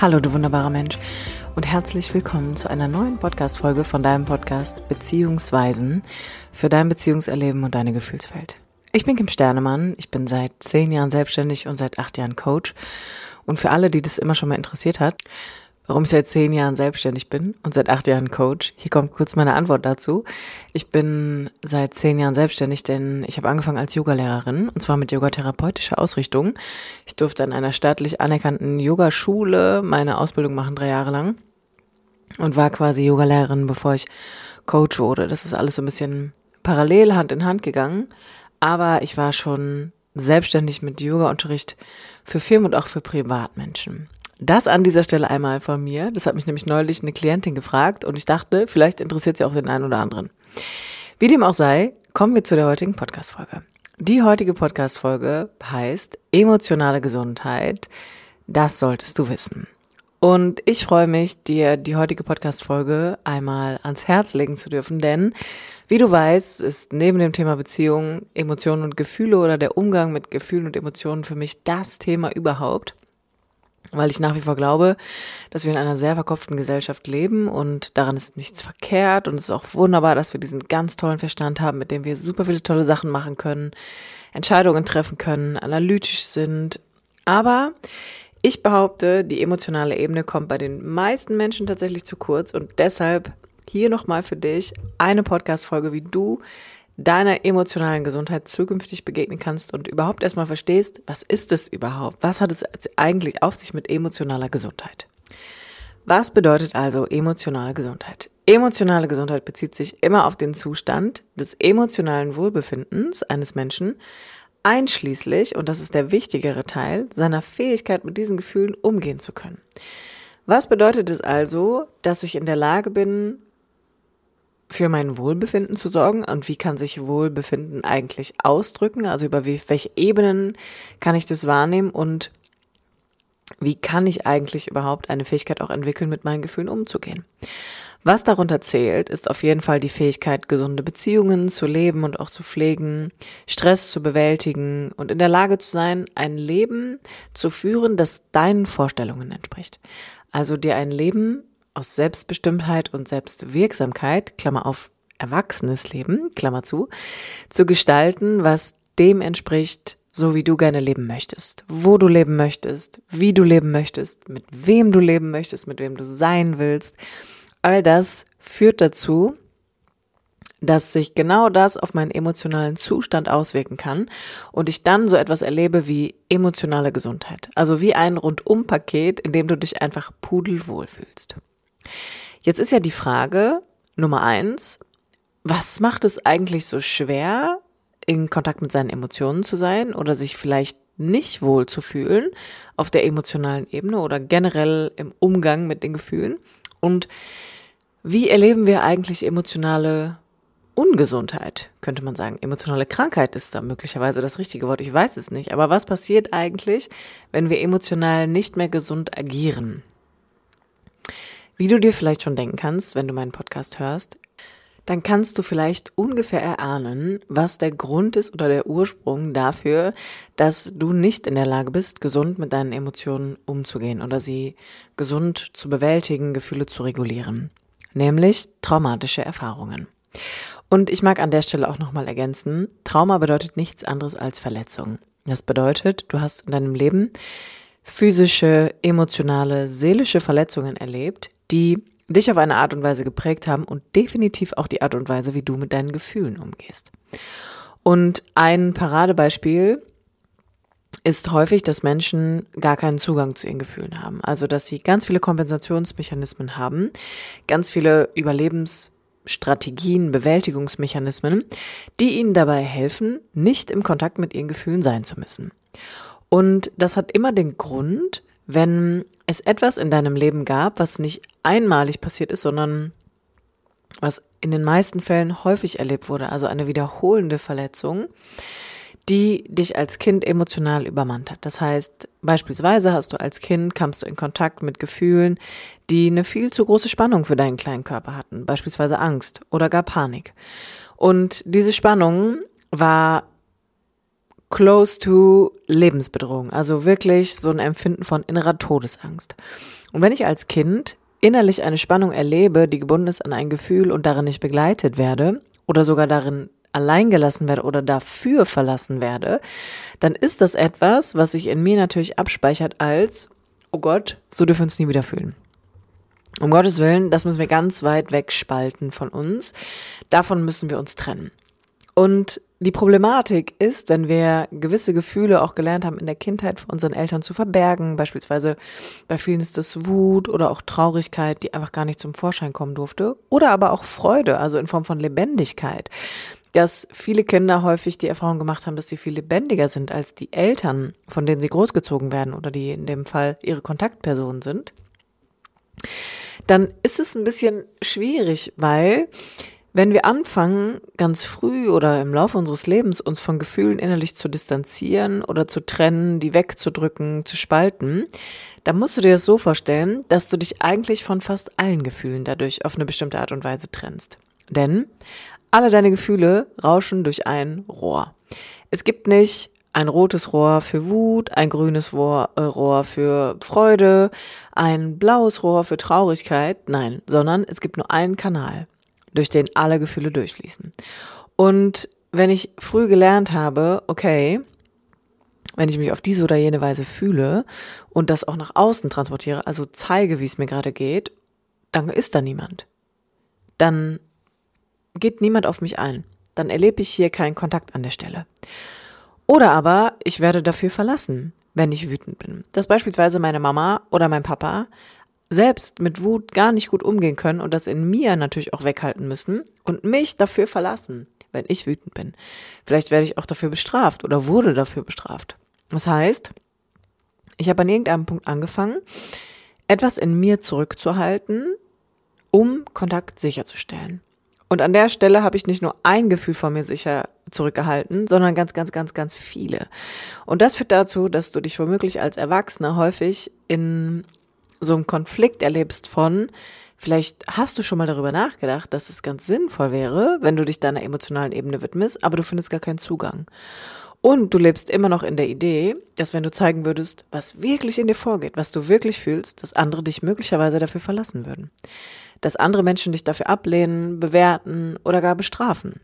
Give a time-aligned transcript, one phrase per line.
[0.00, 0.98] Hallo, du wunderbarer Mensch
[1.56, 6.02] und herzlich willkommen zu einer neuen Podcast-Folge von deinem Podcast Beziehungsweisen
[6.52, 8.56] für dein Beziehungserleben und deine Gefühlswelt.
[8.92, 12.72] Ich bin Kim Sternemann, ich bin seit zehn Jahren selbstständig und seit acht Jahren Coach.
[13.44, 15.18] Und für alle, die das immer schon mal interessiert hat,
[15.90, 18.74] warum ich seit zehn Jahren selbstständig bin und seit acht Jahren Coach.
[18.76, 20.22] Hier kommt kurz meine Antwort dazu.
[20.72, 25.10] Ich bin seit zehn Jahren selbstständig, denn ich habe angefangen als Yogalehrerin und zwar mit
[25.10, 26.54] yogatherapeutischer Ausrichtung.
[27.06, 31.34] Ich durfte an einer staatlich anerkannten Yogaschule meine Ausbildung machen, drei Jahre lang
[32.38, 34.06] und war quasi Yogalehrerin, bevor ich
[34.66, 35.26] Coach wurde.
[35.26, 38.06] Das ist alles so ein bisschen parallel Hand in Hand gegangen,
[38.60, 41.76] aber ich war schon selbstständig mit Yoga-Unterricht
[42.24, 44.08] für Firmen und auch für Privatmenschen.
[44.42, 46.10] Das an dieser Stelle einmal von mir.
[46.10, 49.52] Das hat mich nämlich neulich eine Klientin gefragt und ich dachte, vielleicht interessiert sie auch
[49.52, 50.30] den einen oder anderen.
[51.18, 53.62] Wie dem auch sei, kommen wir zu der heutigen Podcast-Folge.
[53.98, 57.90] Die heutige Podcast-Folge heißt Emotionale Gesundheit.
[58.46, 59.66] Das solltest du wissen.
[60.20, 65.34] Und ich freue mich, dir die heutige Podcast-Folge einmal ans Herz legen zu dürfen, denn
[65.88, 70.30] wie du weißt, ist neben dem Thema Beziehung, Emotionen und Gefühle oder der Umgang mit
[70.30, 72.94] Gefühlen und Emotionen für mich das Thema überhaupt
[73.92, 74.96] weil ich nach wie vor glaube,
[75.50, 79.44] dass wir in einer sehr verkopften Gesellschaft leben und daran ist nichts verkehrt und es
[79.44, 82.62] ist auch wunderbar, dass wir diesen ganz tollen Verstand haben, mit dem wir super viele
[82.62, 83.72] tolle Sachen machen können,
[84.32, 86.80] Entscheidungen treffen können, analytisch sind.
[87.24, 87.72] Aber
[88.42, 93.32] ich behaupte, die emotionale Ebene kommt bei den meisten Menschen tatsächlich zu kurz und deshalb
[93.68, 96.40] hier nochmal für dich eine Podcast-Folge, wie du
[97.04, 102.18] deiner emotionalen Gesundheit zukünftig begegnen kannst und überhaupt erstmal verstehst, was ist es überhaupt?
[102.20, 102.64] Was hat es
[102.96, 105.06] eigentlich auf sich mit emotionaler Gesundheit?
[106.04, 108.30] Was bedeutet also emotionale Gesundheit?
[108.44, 113.96] Emotionale Gesundheit bezieht sich immer auf den Zustand des emotionalen Wohlbefindens eines Menschen,
[114.62, 119.60] einschließlich, und das ist der wichtigere Teil, seiner Fähigkeit, mit diesen Gefühlen umgehen zu können.
[120.46, 123.38] Was bedeutet es also, dass ich in der Lage bin,
[124.70, 129.06] für mein Wohlbefinden zu sorgen und wie kann sich Wohlbefinden eigentlich ausdrücken?
[129.06, 130.56] Also über wie, welche Ebenen
[131.00, 132.30] kann ich das wahrnehmen und
[133.58, 137.24] wie kann ich eigentlich überhaupt eine Fähigkeit auch entwickeln, mit meinen Gefühlen umzugehen?
[138.02, 142.30] Was darunter zählt, ist auf jeden Fall die Fähigkeit, gesunde Beziehungen zu leben und auch
[142.30, 143.12] zu pflegen,
[143.46, 146.98] Stress zu bewältigen und in der Lage zu sein, ein Leben
[147.34, 149.80] zu führen, das deinen Vorstellungen entspricht.
[150.32, 151.42] Also dir ein Leben
[151.74, 156.88] aus Selbstbestimmtheit und Selbstwirksamkeit, Klammer auf erwachsenes Leben, Klammer zu,
[157.48, 163.02] zu gestalten, was dem entspricht, so wie du gerne leben möchtest, wo du leben möchtest,
[163.08, 166.96] wie du leben möchtest, mit wem du leben möchtest, mit wem du sein willst.
[167.62, 169.34] All das führt dazu,
[170.60, 174.10] dass sich genau das auf meinen emotionalen Zustand auswirken kann
[174.52, 177.48] und ich dann so etwas erlebe wie emotionale Gesundheit.
[177.54, 181.36] Also wie ein Rundumpaket, in dem du dich einfach pudelwohl fühlst.
[182.42, 183.62] Jetzt ist ja die Frage
[183.96, 184.78] Nummer eins,
[185.42, 187.58] was macht es eigentlich so schwer,
[188.06, 192.30] in Kontakt mit seinen Emotionen zu sein oder sich vielleicht nicht wohl zu fühlen
[192.76, 196.38] auf der emotionalen Ebene oder generell im Umgang mit den Gefühlen?
[196.80, 197.08] Und
[198.02, 200.18] wie erleben wir eigentlich emotionale
[200.74, 202.38] Ungesundheit, könnte man sagen.
[202.40, 204.80] Emotionale Krankheit ist da möglicherweise das richtige Wort.
[204.80, 205.52] Ich weiß es nicht.
[205.52, 206.88] Aber was passiert eigentlich,
[207.32, 209.82] wenn wir emotional nicht mehr gesund agieren?
[211.60, 214.16] Wie du dir vielleicht schon denken kannst, wenn du meinen Podcast hörst,
[214.86, 219.92] dann kannst du vielleicht ungefähr erahnen, was der Grund ist oder der Ursprung dafür,
[220.36, 224.56] dass du nicht in der Lage bist, gesund mit deinen Emotionen umzugehen oder sie
[224.96, 227.50] gesund zu bewältigen, Gefühle zu regulieren,
[227.92, 229.86] nämlich traumatische Erfahrungen.
[230.70, 234.98] Und ich mag an der Stelle auch nochmal ergänzen, Trauma bedeutet nichts anderes als Verletzung.
[235.26, 237.10] Das bedeutet, du hast in deinem Leben
[237.90, 243.82] physische, emotionale, seelische Verletzungen erlebt, die dich auf eine Art und Weise geprägt haben und
[243.94, 246.92] definitiv auch die Art und Weise, wie du mit deinen Gefühlen umgehst.
[247.82, 249.82] Und ein Paradebeispiel
[251.02, 254.20] ist häufig, dass Menschen gar keinen Zugang zu ihren Gefühlen haben.
[254.22, 256.90] Also, dass sie ganz viele Kompensationsmechanismen haben,
[257.48, 261.42] ganz viele Überlebensstrategien, Bewältigungsmechanismen,
[261.98, 265.50] die ihnen dabei helfen, nicht im Kontakt mit ihren Gefühlen sein zu müssen.
[266.30, 271.22] Und das hat immer den Grund, wenn es etwas in deinem Leben gab, was nicht
[271.42, 272.92] einmalig passiert ist, sondern
[274.00, 278.06] was in den meisten Fällen häufig erlebt wurde, also eine wiederholende Verletzung,
[279.08, 281.38] die dich als Kind emotional übermannt hat.
[281.42, 285.38] Das heißt, beispielsweise hast du als Kind, kamst du in Kontakt mit Gefühlen,
[285.90, 289.82] die eine viel zu große Spannung für deinen kleinen Körper hatten, beispielsweise Angst oder gar
[289.82, 290.32] Panik.
[290.96, 292.38] Und diese Spannung
[292.70, 293.29] war
[294.50, 296.50] close to Lebensbedrohung.
[296.50, 299.36] Also wirklich so ein Empfinden von innerer Todesangst.
[299.92, 303.92] Und wenn ich als Kind innerlich eine Spannung erlebe, die gebunden ist an ein Gefühl
[303.92, 309.40] und darin nicht begleitet werde oder sogar darin allein gelassen werde oder dafür verlassen werde,
[309.98, 313.28] dann ist das etwas, was sich in mir natürlich abspeichert als,
[313.72, 315.34] oh Gott, so dürfen wir uns nie wieder fühlen.
[316.40, 319.52] Um Gottes Willen, das müssen wir ganz weit wegspalten von uns.
[320.10, 321.32] Davon müssen wir uns trennen.
[321.94, 326.68] Und die Problematik ist, wenn wir gewisse Gefühle auch gelernt haben, in der Kindheit von
[326.68, 328.56] unseren Eltern zu verbergen, beispielsweise
[329.08, 332.74] bei vielen ist das Wut oder auch Traurigkeit, die einfach gar nicht zum Vorschein kommen
[332.74, 335.88] durfte, oder aber auch Freude, also in Form von Lebendigkeit,
[336.52, 340.30] dass viele Kinder häufig die Erfahrung gemacht haben, dass sie viel lebendiger sind als die
[340.30, 344.74] Eltern, von denen sie großgezogen werden oder die in dem Fall ihre Kontaktpersonen sind,
[346.46, 349.08] dann ist es ein bisschen schwierig, weil
[349.72, 354.28] wenn wir anfangen, ganz früh oder im Laufe unseres Lebens uns von Gefühlen innerlich zu
[354.28, 358.06] distanzieren oder zu trennen, die wegzudrücken, zu spalten,
[358.64, 362.24] dann musst du dir das so vorstellen, dass du dich eigentlich von fast allen Gefühlen
[362.24, 364.18] dadurch auf eine bestimmte Art und Weise trennst.
[364.48, 364.86] Denn
[365.52, 368.14] alle deine Gefühle rauschen durch ein Rohr.
[368.70, 374.10] Es gibt nicht ein rotes Rohr für Wut, ein grünes Rohr, äh, für Freude,
[374.52, 378.66] ein blaues Rohr für Traurigkeit, nein, sondern es gibt nur einen Kanal
[379.14, 380.72] durch den alle Gefühle durchfließen.
[381.36, 384.40] Und wenn ich früh gelernt habe, okay,
[385.56, 387.44] wenn ich mich auf diese oder jene Weise fühle
[387.90, 391.12] und das auch nach außen transportiere, also zeige, wie es mir gerade geht,
[391.72, 392.66] dann ist da niemand.
[393.58, 394.00] Dann
[394.94, 396.04] geht niemand auf mich ein.
[396.34, 398.26] Dann erlebe ich hier keinen Kontakt an der Stelle.
[399.26, 402.44] Oder aber ich werde dafür verlassen, wenn ich wütend bin.
[402.52, 404.66] Dass beispielsweise meine Mama oder mein Papa
[405.30, 409.06] selbst mit Wut gar nicht gut umgehen können und das in mir natürlich auch weghalten
[409.06, 412.14] müssen und mich dafür verlassen, wenn ich wütend bin.
[412.66, 415.36] Vielleicht werde ich auch dafür bestraft oder wurde dafür bestraft.
[415.68, 416.32] Das heißt,
[417.38, 418.78] ich habe an irgendeinem Punkt angefangen,
[419.68, 421.54] etwas in mir zurückzuhalten,
[422.32, 424.00] um Kontakt sicherzustellen.
[424.48, 428.34] Und an der Stelle habe ich nicht nur ein Gefühl von mir sicher zurückgehalten, sondern
[428.34, 429.68] ganz, ganz, ganz, ganz viele.
[430.26, 434.04] Und das führt dazu, dass du dich womöglich als Erwachsener häufig in
[434.60, 436.30] so einen Konflikt erlebst von,
[436.76, 440.60] vielleicht hast du schon mal darüber nachgedacht, dass es ganz sinnvoll wäre, wenn du dich
[440.60, 443.26] deiner emotionalen Ebene widmest, aber du findest gar keinen Zugang.
[444.02, 447.78] Und du lebst immer noch in der Idee, dass wenn du zeigen würdest, was wirklich
[447.78, 451.50] in dir vorgeht, was du wirklich fühlst, dass andere dich möglicherweise dafür verlassen würden.
[452.22, 455.80] Dass andere Menschen dich dafür ablehnen, bewerten oder gar bestrafen.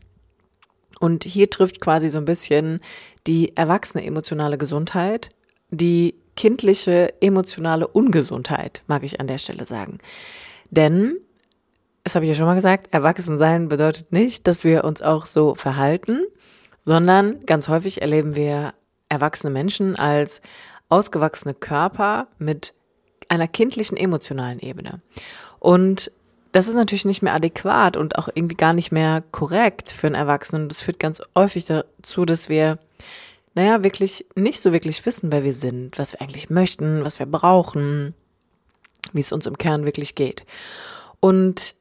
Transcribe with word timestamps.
Und 0.99 1.25
hier 1.25 1.49
trifft 1.49 1.79
quasi 1.79 2.09
so 2.09 2.17
ein 2.17 2.25
bisschen 2.25 2.79
die 3.27 3.55
erwachsene 3.55 4.03
emotionale 4.03 4.57
Gesundheit, 4.57 5.29
die 5.69 6.15
kindliche 6.37 7.21
emotionale 7.21 7.87
Ungesundheit, 7.87 8.83
mag 8.87 9.03
ich 9.03 9.19
an 9.19 9.27
der 9.27 9.39
Stelle 9.39 9.65
sagen. 9.65 9.97
Denn, 10.69 11.17
das 12.05 12.15
habe 12.15 12.23
ich 12.23 12.29
ja 12.29 12.35
schon 12.35 12.45
mal 12.45 12.55
gesagt, 12.55 12.93
Erwachsensein 12.93 13.67
bedeutet 13.67 14.13
nicht, 14.13 14.47
dass 14.47 14.63
wir 14.63 14.85
uns 14.85 15.01
auch 15.01 15.25
so 15.25 15.55
verhalten, 15.55 16.23
sondern 16.79 17.45
ganz 17.45 17.67
häufig 17.67 18.01
erleben 18.01 18.37
wir 18.37 18.73
erwachsene 19.09 19.51
Menschen 19.51 19.97
als 19.97 20.41
ausgewachsene 20.87 21.53
Körper 21.53 22.27
mit 22.37 22.73
einer 23.27 23.47
kindlichen 23.47 23.97
emotionalen 23.97 24.59
Ebene. 24.59 25.01
Und 25.59 26.11
das 26.53 26.67
ist 26.67 26.75
natürlich 26.75 27.05
nicht 27.05 27.21
mehr 27.21 27.33
adäquat 27.33 27.97
und 27.97 28.17
auch 28.17 28.29
irgendwie 28.33 28.55
gar 28.55 28.73
nicht 28.73 28.91
mehr 28.91 29.23
korrekt 29.31 29.91
für 29.91 30.07
einen 30.07 30.15
Erwachsenen. 30.15 30.69
Das 30.69 30.81
führt 30.81 30.99
ganz 30.99 31.21
häufig 31.35 31.65
dazu, 31.65 32.25
dass 32.25 32.47
wir 32.47 32.79
naja, 33.57 33.83
wirklich 33.83 34.23
nicht 34.35 34.61
so 34.61 34.71
wirklich 34.71 35.03
wissen, 35.07 35.31
wer 35.31 35.43
wir 35.43 35.53
sind, 35.53 35.97
was 35.97 36.13
wir 36.13 36.21
eigentlich 36.21 36.51
möchten, 36.51 37.03
was 37.03 37.17
wir 37.17 37.25
brauchen, 37.25 38.13
wie 39.13 39.19
es 39.19 39.31
uns 39.31 39.47
im 39.47 39.57
Kern 39.57 39.87
wirklich 39.87 40.13
geht. 40.13 40.45
Und 41.21 41.75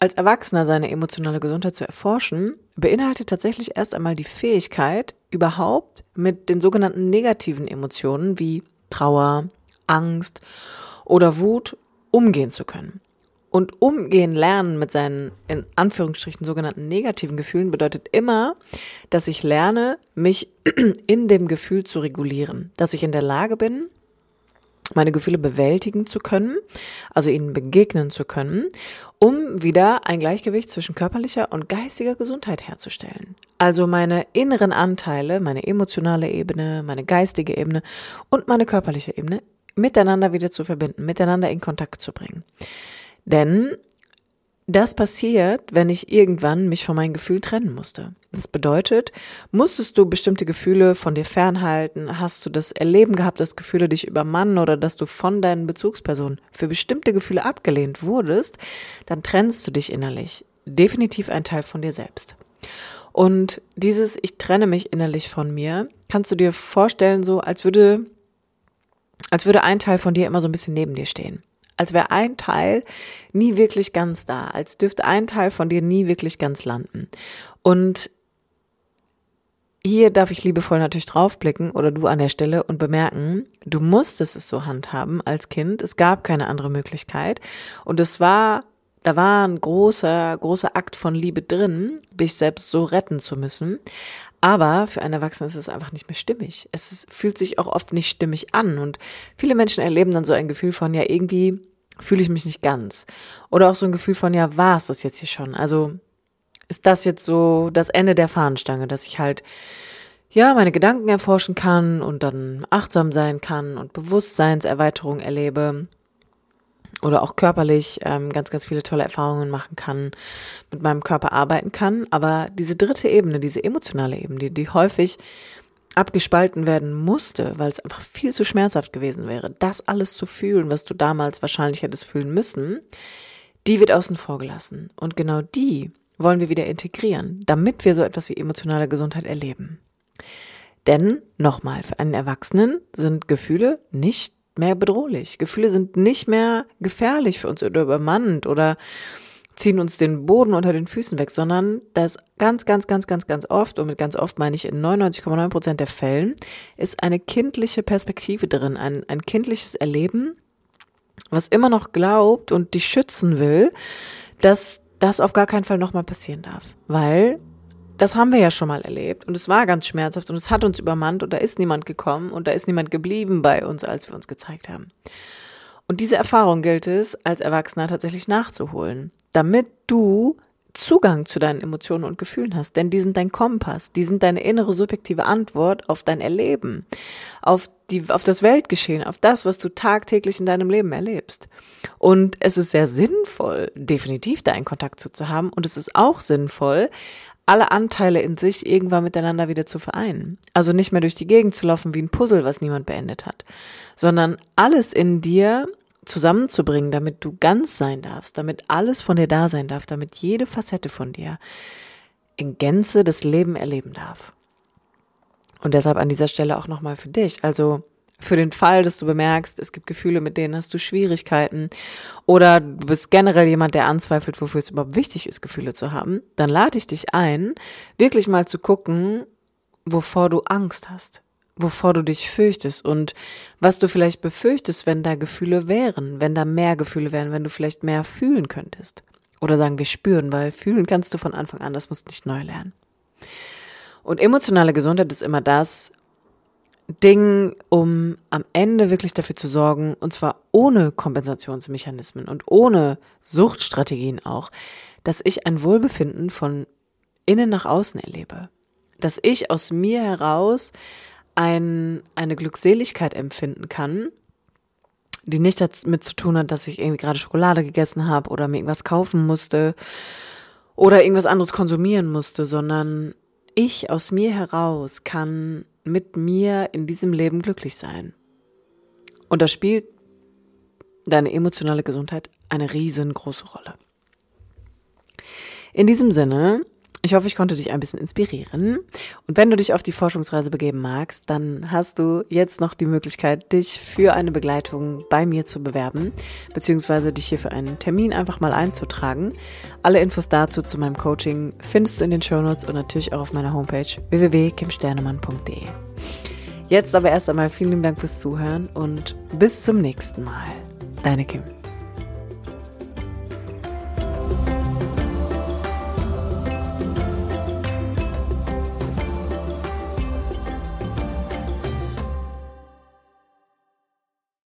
als 0.00 0.12
Erwachsener 0.12 0.66
seine 0.66 0.90
emotionale 0.90 1.40
Gesundheit 1.40 1.74
zu 1.74 1.86
erforschen, 1.86 2.56
beinhaltet 2.76 3.30
tatsächlich 3.30 3.74
erst 3.74 3.94
einmal 3.94 4.16
die 4.16 4.24
Fähigkeit, 4.24 5.14
überhaupt 5.30 6.04
mit 6.14 6.50
den 6.50 6.60
sogenannten 6.60 7.08
negativen 7.08 7.66
Emotionen 7.66 8.38
wie 8.38 8.62
Trauer, 8.90 9.48
Angst 9.86 10.42
oder 11.06 11.38
Wut 11.38 11.78
umgehen 12.10 12.50
zu 12.50 12.66
können. 12.66 13.00
Und 13.50 13.80
umgehen 13.80 14.32
lernen 14.32 14.78
mit 14.78 14.92
seinen 14.92 15.32
in 15.46 15.64
Anführungsstrichen 15.74 16.44
sogenannten 16.44 16.88
negativen 16.88 17.36
Gefühlen 17.36 17.70
bedeutet 17.70 18.08
immer, 18.12 18.56
dass 19.10 19.26
ich 19.26 19.42
lerne, 19.42 19.98
mich 20.14 20.48
in 21.06 21.28
dem 21.28 21.48
Gefühl 21.48 21.84
zu 21.84 22.00
regulieren, 22.00 22.70
dass 22.76 22.92
ich 22.92 23.02
in 23.02 23.12
der 23.12 23.22
Lage 23.22 23.56
bin, 23.56 23.88
meine 24.94 25.12
Gefühle 25.12 25.38
bewältigen 25.38 26.06
zu 26.06 26.18
können, 26.18 26.58
also 27.12 27.30
ihnen 27.30 27.52
begegnen 27.52 28.10
zu 28.10 28.24
können, 28.24 28.66
um 29.18 29.62
wieder 29.62 30.06
ein 30.06 30.20
Gleichgewicht 30.20 30.70
zwischen 30.70 30.94
körperlicher 30.94 31.52
und 31.52 31.68
geistiger 31.68 32.14
Gesundheit 32.14 32.68
herzustellen. 32.68 33.34
Also 33.58 33.86
meine 33.86 34.26
inneren 34.32 34.72
Anteile, 34.72 35.40
meine 35.40 35.66
emotionale 35.66 36.30
Ebene, 36.30 36.82
meine 36.82 37.04
geistige 37.04 37.56
Ebene 37.56 37.82
und 38.30 38.48
meine 38.48 38.66
körperliche 38.66 39.16
Ebene 39.16 39.42
miteinander 39.74 40.32
wieder 40.32 40.50
zu 40.50 40.64
verbinden, 40.64 41.04
miteinander 41.04 41.50
in 41.50 41.60
Kontakt 41.60 42.00
zu 42.00 42.12
bringen. 42.12 42.44
Denn 43.28 43.76
das 44.66 44.94
passiert, 44.94 45.62
wenn 45.72 45.90
ich 45.90 46.10
irgendwann 46.10 46.68
mich 46.68 46.86
von 46.86 46.96
meinem 46.96 47.12
Gefühl 47.12 47.40
trennen 47.40 47.74
musste. 47.74 48.14
Das 48.32 48.48
bedeutet, 48.48 49.12
musstest 49.50 49.98
du 49.98 50.06
bestimmte 50.06 50.46
Gefühle 50.46 50.94
von 50.94 51.14
dir 51.14 51.26
fernhalten? 51.26 52.18
Hast 52.18 52.44
du 52.46 52.50
das 52.50 52.72
Erleben 52.72 53.16
gehabt, 53.16 53.38
dass 53.38 53.56
Gefühle 53.56 53.88
dich 53.88 54.06
übermannen 54.08 54.56
oder 54.56 54.78
dass 54.78 54.96
du 54.96 55.04
von 55.04 55.42
deinen 55.42 55.66
Bezugspersonen 55.66 56.40
für 56.52 56.68
bestimmte 56.68 57.12
Gefühle 57.12 57.44
abgelehnt 57.44 58.02
wurdest? 58.02 58.56
Dann 59.04 59.22
trennst 59.22 59.66
du 59.66 59.70
dich 59.70 59.92
innerlich. 59.92 60.46
Definitiv 60.64 61.28
ein 61.28 61.44
Teil 61.44 61.62
von 61.62 61.82
dir 61.82 61.92
selbst. 61.92 62.36
Und 63.12 63.60
dieses 63.76 64.18
Ich 64.20 64.38
trenne 64.38 64.66
mich 64.66 64.92
innerlich 64.92 65.28
von 65.28 65.52
mir, 65.52 65.88
kannst 66.08 66.30
du 66.30 66.34
dir 66.34 66.52
vorstellen, 66.52 67.22
so 67.22 67.40
als 67.40 67.64
würde, 67.64 68.06
als 69.30 69.44
würde 69.44 69.62
ein 69.62 69.78
Teil 69.78 69.98
von 69.98 70.14
dir 70.14 70.26
immer 70.26 70.40
so 70.40 70.48
ein 70.48 70.52
bisschen 70.52 70.74
neben 70.74 70.94
dir 70.94 71.06
stehen 71.06 71.42
als 71.78 71.92
wäre 71.94 72.10
ein 72.10 72.36
Teil 72.36 72.84
nie 73.32 73.56
wirklich 73.56 73.92
ganz 73.92 74.26
da, 74.26 74.48
als 74.48 74.76
dürfte 74.76 75.04
ein 75.04 75.26
Teil 75.26 75.50
von 75.50 75.68
dir 75.68 75.80
nie 75.80 76.06
wirklich 76.06 76.38
ganz 76.38 76.64
landen. 76.64 77.08
Und 77.62 78.10
hier 79.84 80.10
darf 80.10 80.30
ich 80.30 80.44
liebevoll 80.44 80.78
natürlich 80.80 81.06
draufblicken 81.06 81.70
oder 81.70 81.90
du 81.90 82.06
an 82.06 82.18
der 82.18 82.28
Stelle 82.28 82.64
und 82.64 82.78
bemerken, 82.78 83.46
du 83.64 83.80
musstest 83.80 84.36
es 84.36 84.48
so 84.48 84.66
handhaben 84.66 85.20
als 85.22 85.48
Kind. 85.48 85.82
Es 85.82 85.96
gab 85.96 86.24
keine 86.24 86.48
andere 86.48 86.68
Möglichkeit. 86.68 87.40
Und 87.84 88.00
es 88.00 88.18
war, 88.18 88.64
da 89.04 89.14
war 89.14 89.46
ein 89.46 89.60
großer, 89.60 90.36
großer 90.36 90.76
Akt 90.76 90.96
von 90.96 91.14
Liebe 91.14 91.42
drin, 91.42 92.00
dich 92.10 92.34
selbst 92.34 92.70
so 92.70 92.84
retten 92.84 93.20
zu 93.20 93.36
müssen. 93.36 93.78
Aber 94.40 94.86
für 94.86 95.02
einen 95.02 95.14
Erwachsenen 95.14 95.48
ist 95.48 95.56
es 95.56 95.68
einfach 95.68 95.92
nicht 95.92 96.08
mehr 96.08 96.14
stimmig. 96.14 96.68
Es 96.70 96.92
ist, 96.92 97.12
fühlt 97.12 97.38
sich 97.38 97.58
auch 97.58 97.66
oft 97.66 97.92
nicht 97.92 98.08
stimmig 98.08 98.54
an. 98.54 98.78
Und 98.78 98.98
viele 99.36 99.54
Menschen 99.54 99.82
erleben 99.82 100.12
dann 100.12 100.24
so 100.24 100.32
ein 100.32 100.48
Gefühl 100.48 100.72
von, 100.72 100.94
ja, 100.94 101.04
irgendwie 101.08 101.60
fühle 101.98 102.22
ich 102.22 102.28
mich 102.28 102.46
nicht 102.46 102.62
ganz. 102.62 103.06
Oder 103.50 103.70
auch 103.70 103.74
so 103.74 103.86
ein 103.86 103.92
Gefühl 103.92 104.14
von, 104.14 104.34
ja, 104.34 104.56
war 104.56 104.76
es 104.76 104.86
das 104.86 105.02
jetzt 105.02 105.18
hier 105.18 105.28
schon? 105.28 105.54
Also 105.54 105.92
ist 106.68 106.86
das 106.86 107.04
jetzt 107.04 107.24
so 107.24 107.70
das 107.72 107.88
Ende 107.88 108.14
der 108.14 108.28
Fahnenstange, 108.28 108.86
dass 108.86 109.06
ich 109.06 109.18
halt, 109.18 109.42
ja, 110.30 110.54
meine 110.54 110.70
Gedanken 110.70 111.08
erforschen 111.08 111.54
kann 111.54 112.02
und 112.02 112.22
dann 112.22 112.64
achtsam 112.70 113.10
sein 113.10 113.40
kann 113.40 113.78
und 113.78 113.92
Bewusstseinserweiterung 113.92 115.20
erlebe 115.20 115.88
oder 117.02 117.22
auch 117.22 117.36
körperlich 117.36 118.00
ähm, 118.02 118.30
ganz, 118.30 118.50
ganz 118.50 118.66
viele 118.66 118.82
tolle 118.82 119.04
Erfahrungen 119.04 119.50
machen 119.50 119.76
kann, 119.76 120.10
mit 120.72 120.82
meinem 120.82 121.02
Körper 121.02 121.32
arbeiten 121.32 121.72
kann. 121.72 122.06
Aber 122.10 122.48
diese 122.52 122.76
dritte 122.76 123.08
Ebene, 123.08 123.40
diese 123.40 123.62
emotionale 123.62 124.18
Ebene, 124.18 124.38
die, 124.38 124.50
die 124.50 124.68
häufig 124.68 125.18
abgespalten 125.94 126.66
werden 126.66 126.94
musste, 126.94 127.54
weil 127.56 127.70
es 127.70 127.80
einfach 127.80 128.02
viel 128.02 128.32
zu 128.32 128.44
schmerzhaft 128.44 128.92
gewesen 128.92 129.26
wäre, 129.26 129.50
das 129.58 129.86
alles 129.88 130.14
zu 130.16 130.26
fühlen, 130.26 130.70
was 130.70 130.84
du 130.84 130.94
damals 130.94 131.42
wahrscheinlich 131.42 131.82
hättest 131.82 132.04
fühlen 132.04 132.32
müssen, 132.32 132.80
die 133.66 133.80
wird 133.80 133.90
außen 133.90 134.16
vor 134.16 134.38
gelassen. 134.38 134.90
Und 134.96 135.16
genau 135.16 135.42
die 135.42 135.92
wollen 136.16 136.40
wir 136.40 136.48
wieder 136.48 136.66
integrieren, 136.66 137.42
damit 137.46 137.84
wir 137.84 137.94
so 137.94 138.02
etwas 138.02 138.28
wie 138.28 138.36
emotionale 138.36 138.88
Gesundheit 138.88 139.24
erleben. 139.24 139.78
Denn, 140.86 141.20
nochmal, 141.36 141.82
für 141.82 141.98
einen 141.98 142.14
Erwachsenen 142.14 142.80
sind 142.94 143.28
Gefühle 143.28 143.78
nicht 143.90 144.34
mehr 144.58 144.74
bedrohlich. 144.74 145.38
Gefühle 145.38 145.70
sind 145.70 145.96
nicht 145.96 146.28
mehr 146.28 146.66
gefährlich 146.80 147.38
für 147.38 147.48
uns 147.48 147.62
oder 147.62 147.82
übermannt 147.82 148.46
oder 148.46 148.76
ziehen 149.58 149.80
uns 149.80 149.98
den 149.98 150.26
Boden 150.26 150.54
unter 150.54 150.72
den 150.72 150.86
Füßen 150.86 151.18
weg, 151.18 151.30
sondern 151.30 151.80
das 151.94 152.18
ganz, 152.38 152.64
ganz, 152.64 152.86
ganz, 152.86 153.06
ganz, 153.06 153.26
ganz 153.26 153.46
oft, 153.50 153.78
und 153.78 153.88
mit 153.88 153.98
ganz 153.98 154.14
oft 154.16 154.38
meine 154.38 154.54
ich 154.54 154.64
in 154.66 154.80
99,9 154.80 155.48
Prozent 155.48 155.80
der 155.80 155.88
Fällen, 155.88 156.36
ist 156.76 157.02
eine 157.02 157.18
kindliche 157.18 157.82
Perspektive 157.82 158.46
drin, 158.46 158.76
ein, 158.76 159.04
ein 159.08 159.22
kindliches 159.22 159.74
Erleben, 159.74 160.36
was 161.30 161.48
immer 161.48 161.68
noch 161.68 161.92
glaubt 161.92 162.52
und 162.52 162.74
dich 162.74 162.86
schützen 162.86 163.38
will, 163.38 163.72
dass 164.40 164.80
das 165.00 165.20
auf 165.20 165.32
gar 165.32 165.46
keinen 165.46 165.64
Fall 165.64 165.78
nochmal 165.78 166.04
passieren 166.04 166.42
darf. 166.42 166.64
Weil 166.86 167.40
das 167.98 168.14
haben 168.16 168.32
wir 168.32 168.38
ja 168.38 168.50
schon 168.50 168.68
mal 168.68 168.80
erlebt 168.80 169.26
und 169.26 169.36
es 169.36 169.48
war 169.48 169.66
ganz 169.66 169.86
schmerzhaft 169.86 170.30
und 170.30 170.36
es 170.36 170.50
hat 170.50 170.64
uns 170.64 170.78
übermannt 170.78 171.22
und 171.22 171.32
da 171.32 171.36
ist 171.36 171.58
niemand 171.58 171.84
gekommen 171.84 172.30
und 172.30 172.46
da 172.46 172.52
ist 172.52 172.66
niemand 172.66 172.90
geblieben 172.90 173.42
bei 173.42 173.66
uns, 173.66 173.84
als 173.84 174.08
wir 174.08 174.14
uns 174.14 174.28
gezeigt 174.28 174.68
haben. 174.68 174.90
Und 175.88 176.00
diese 176.00 176.16
Erfahrung 176.16 176.62
gilt 176.62 176.86
es 176.86 177.14
als 177.24 177.40
Erwachsener 177.40 177.88
tatsächlich 177.88 178.28
nachzuholen, 178.28 179.10
damit 179.32 179.70
du 179.86 180.36
Zugang 180.74 181.26
zu 181.26 181.38
deinen 181.38 181.60
Emotionen 181.60 182.04
und 182.04 182.18
Gefühlen 182.18 182.54
hast, 182.54 182.76
denn 182.76 182.90
die 182.90 183.00
sind 183.00 183.16
dein 183.16 183.32
Kompass, 183.32 183.90
die 183.90 184.04
sind 184.04 184.22
deine 184.22 184.44
innere 184.44 184.74
subjektive 184.74 185.24
Antwort 185.24 185.88
auf 185.88 186.02
dein 186.02 186.20
Erleben, 186.20 186.86
auf 187.42 187.68
die, 187.90 188.04
auf 188.08 188.22
das 188.22 188.42
Weltgeschehen, 188.42 189.02
auf 189.02 189.18
das, 189.18 189.44
was 189.44 189.58
du 189.58 189.70
tagtäglich 189.70 190.40
in 190.40 190.46
deinem 190.46 190.70
Leben 190.70 190.92
erlebst. 190.92 191.48
Und 191.98 192.36
es 192.40 192.58
ist 192.58 192.70
sehr 192.70 192.86
sinnvoll, 192.86 193.72
definitiv 193.74 194.42
da 194.42 194.52
einen 194.52 194.66
Kontakt 194.66 195.00
zu, 195.00 195.10
zu 195.10 195.28
haben 195.28 195.50
und 195.50 195.66
es 195.66 195.76
ist 195.76 195.96
auch 195.96 196.20
sinnvoll, 196.20 196.90
alle 197.48 197.70
Anteile 197.70 198.20
in 198.20 198.36
sich 198.36 198.66
irgendwann 198.66 199.04
miteinander 199.04 199.48
wieder 199.48 199.64
zu 199.64 199.78
vereinen. 199.78 200.38
Also 200.52 200.72
nicht 200.72 200.92
mehr 200.92 201.00
durch 201.00 201.14
die 201.14 201.26
Gegend 201.26 201.54
zu 201.54 201.66
laufen 201.66 201.94
wie 201.94 202.02
ein 202.02 202.10
Puzzle, 202.10 202.44
was 202.44 202.60
niemand 202.60 202.86
beendet 202.86 203.26
hat, 203.26 203.44
sondern 203.96 204.36
alles 204.54 204.92
in 204.92 205.20
dir 205.20 205.66
zusammenzubringen, 206.04 206.90
damit 206.90 207.24
du 207.24 207.36
ganz 207.38 207.76
sein 207.78 208.02
darfst, 208.02 208.36
damit 208.38 208.64
alles 208.68 209.00
von 209.00 209.16
dir 209.16 209.28
da 209.28 209.48
sein 209.48 209.66
darf, 209.66 209.86
damit 209.86 210.16
jede 210.16 210.46
Facette 210.46 210.88
von 210.88 211.12
dir 211.12 211.38
in 212.36 212.58
Gänze 212.58 213.02
das 213.02 213.24
Leben 213.24 213.56
erleben 213.56 213.92
darf. 213.94 214.32
Und 215.60 215.74
deshalb 215.74 215.96
an 215.96 216.08
dieser 216.08 216.28
Stelle 216.28 216.56
auch 216.58 216.68
nochmal 216.68 216.96
für 216.96 217.08
dich. 217.08 217.42
Also 217.42 217.82
für 218.20 218.36
den 218.36 218.52
Fall, 218.52 218.82
dass 218.82 218.98
du 218.98 219.06
bemerkst, 219.06 219.58
es 219.58 219.72
gibt 219.72 219.86
Gefühle, 219.86 220.20
mit 220.20 220.36
denen 220.36 220.56
hast 220.56 220.74
du 220.74 220.78
Schwierigkeiten 220.78 221.70
oder 222.26 222.60
du 222.60 222.86
bist 222.86 223.10
generell 223.10 223.46
jemand, 223.46 223.74
der 223.74 223.86
anzweifelt, 223.86 224.40
wofür 224.40 224.58
es 224.58 224.70
überhaupt 224.70 224.96
wichtig 224.96 225.28
ist, 225.28 225.40
Gefühle 225.40 225.72
zu 225.72 225.92
haben, 225.92 226.22
dann 226.36 226.50
lade 226.50 226.78
ich 226.78 226.86
dich 226.86 227.14
ein, 227.14 227.54
wirklich 227.96 228.26
mal 228.26 228.46
zu 228.46 228.58
gucken, 228.58 229.24
wovor 229.84 230.30
du 230.30 230.40
Angst 230.46 230.90
hast, 230.90 231.22
wovor 231.56 231.94
du 231.94 232.02
dich 232.02 232.30
fürchtest 232.30 232.84
und 232.84 233.14
was 233.60 233.78
du 233.78 233.88
vielleicht 233.88 234.20
befürchtest, 234.20 234.86
wenn 234.86 235.02
da 235.02 235.14
Gefühle 235.14 235.68
wären, 235.68 236.20
wenn 236.20 236.34
da 236.34 236.44
mehr 236.44 236.76
Gefühle 236.76 237.12
wären, 237.12 237.30
wenn 237.30 237.44
du 237.44 237.50
vielleicht 237.50 237.84
mehr 237.84 238.02
fühlen 238.02 238.48
könntest. 238.48 239.04
Oder 239.40 239.56
sagen 239.56 239.78
wir 239.78 239.86
spüren, 239.86 240.32
weil 240.32 240.50
fühlen 240.50 240.86
kannst 240.86 241.14
du 241.14 241.18
von 241.18 241.34
Anfang 241.34 241.60
an, 241.60 241.72
das 241.72 241.90
musst 241.90 242.06
du 242.06 242.10
nicht 242.10 242.26
neu 242.26 242.42
lernen. 242.42 242.72
Und 244.02 244.20
emotionale 244.20 244.72
Gesundheit 244.72 245.12
ist 245.12 245.22
immer 245.22 245.40
das, 245.40 245.92
Ding, 246.88 247.54
um 247.68 248.16
am 248.30 248.44
Ende 248.54 248.90
wirklich 248.90 249.12
dafür 249.12 249.36
zu 249.36 249.46
sorgen, 249.48 249.94
und 250.00 250.12
zwar 250.12 250.40
ohne 250.52 250.90
Kompensationsmechanismen 250.90 252.26
und 252.26 252.44
ohne 252.46 252.98
Suchtstrategien 253.20 254.24
auch, 254.24 254.50
dass 255.04 255.20
ich 255.22 255.46
ein 255.46 255.62
Wohlbefinden 255.62 256.30
von 256.30 256.66
innen 257.26 257.50
nach 257.50 257.66
außen 257.66 258.00
erlebe. 258.00 258.48
Dass 258.98 259.18
ich 259.22 259.50
aus 259.50 259.70
mir 259.70 260.02
heraus 260.02 260.72
ein, 261.34 262.02
eine 262.14 262.36
Glückseligkeit 262.36 263.14
empfinden 263.14 263.68
kann, 263.68 264.08
die 265.24 265.38
nicht 265.38 265.60
damit 265.60 266.04
zu 266.04 266.16
tun 266.16 266.38
hat, 266.38 266.50
dass 266.50 266.66
ich 266.66 266.78
irgendwie 266.78 266.96
gerade 266.96 267.18
Schokolade 267.18 267.62
gegessen 267.62 268.08
habe 268.08 268.30
oder 268.30 268.48
mir 268.48 268.56
irgendwas 268.56 268.82
kaufen 268.82 269.26
musste 269.26 269.74
oder 270.74 271.02
irgendwas 271.02 271.26
anderes 271.26 271.52
konsumieren 271.52 272.10
musste, 272.10 272.46
sondern 272.46 273.14
ich 273.54 273.90
aus 273.90 274.10
mir 274.10 274.32
heraus 274.32 275.04
kann 275.04 275.66
mit 275.90 276.16
mir 276.16 276.70
in 276.72 276.86
diesem 276.86 277.12
Leben 277.12 277.42
glücklich 277.42 277.76
sein. 277.76 278.14
Und 279.28 279.42
da 279.42 279.48
spielt 279.48 279.86
deine 281.06 281.32
emotionale 281.32 281.82
Gesundheit 281.82 282.30
eine 282.48 282.72
riesengroße 282.72 283.46
Rolle. 283.46 283.74
In 285.72 285.86
diesem 285.86 286.10
Sinne 286.10 286.64
ich 287.02 287.14
hoffe, 287.14 287.26
ich 287.26 287.36
konnte 287.36 287.54
dich 287.54 287.70
ein 287.70 287.80
bisschen 287.80 288.00
inspirieren. 288.00 288.78
Und 289.26 289.36
wenn 289.36 289.50
du 289.50 289.56
dich 289.56 289.72
auf 289.72 289.82
die 289.82 289.92
Forschungsreise 289.92 290.50
begeben 290.50 290.80
magst, 290.80 291.30
dann 291.30 291.70
hast 291.70 291.98
du 291.98 292.24
jetzt 292.28 292.60
noch 292.60 292.74
die 292.74 292.86
Möglichkeit, 292.86 293.52
dich 293.52 293.80
für 293.80 294.14
eine 294.14 294.32
Begleitung 294.32 295.04
bei 295.08 295.24
mir 295.24 295.44
zu 295.44 295.62
bewerben, 295.62 296.12
beziehungsweise 296.54 297.12
dich 297.12 297.26
hier 297.26 297.38
für 297.38 297.52
einen 297.52 297.78
Termin 297.78 298.12
einfach 298.12 298.40
mal 298.40 298.52
einzutragen. 298.52 299.34
Alle 299.82 300.00
Infos 300.00 300.28
dazu 300.28 300.62
zu 300.62 300.78
meinem 300.78 300.96
Coaching 300.96 301.52
findest 301.60 302.00
du 302.00 302.04
in 302.04 302.10
den 302.10 302.22
Shownotes 302.22 302.64
und 302.64 302.74
natürlich 302.74 303.12
auch 303.12 303.20
auf 303.20 303.32
meiner 303.32 303.52
Homepage 303.52 303.86
www.kimsternemann.de. 304.10 305.62
Jetzt 306.68 306.94
aber 306.94 307.10
erst 307.10 307.30
einmal 307.30 307.48
vielen 307.48 307.82
Dank 307.82 308.00
fürs 308.00 308.20
Zuhören 308.20 308.68
und 308.74 309.16
bis 309.38 309.62
zum 309.64 309.80
nächsten 309.80 310.24
Mal. 310.24 310.46
Deine 311.02 311.24
Kim. 311.24 311.57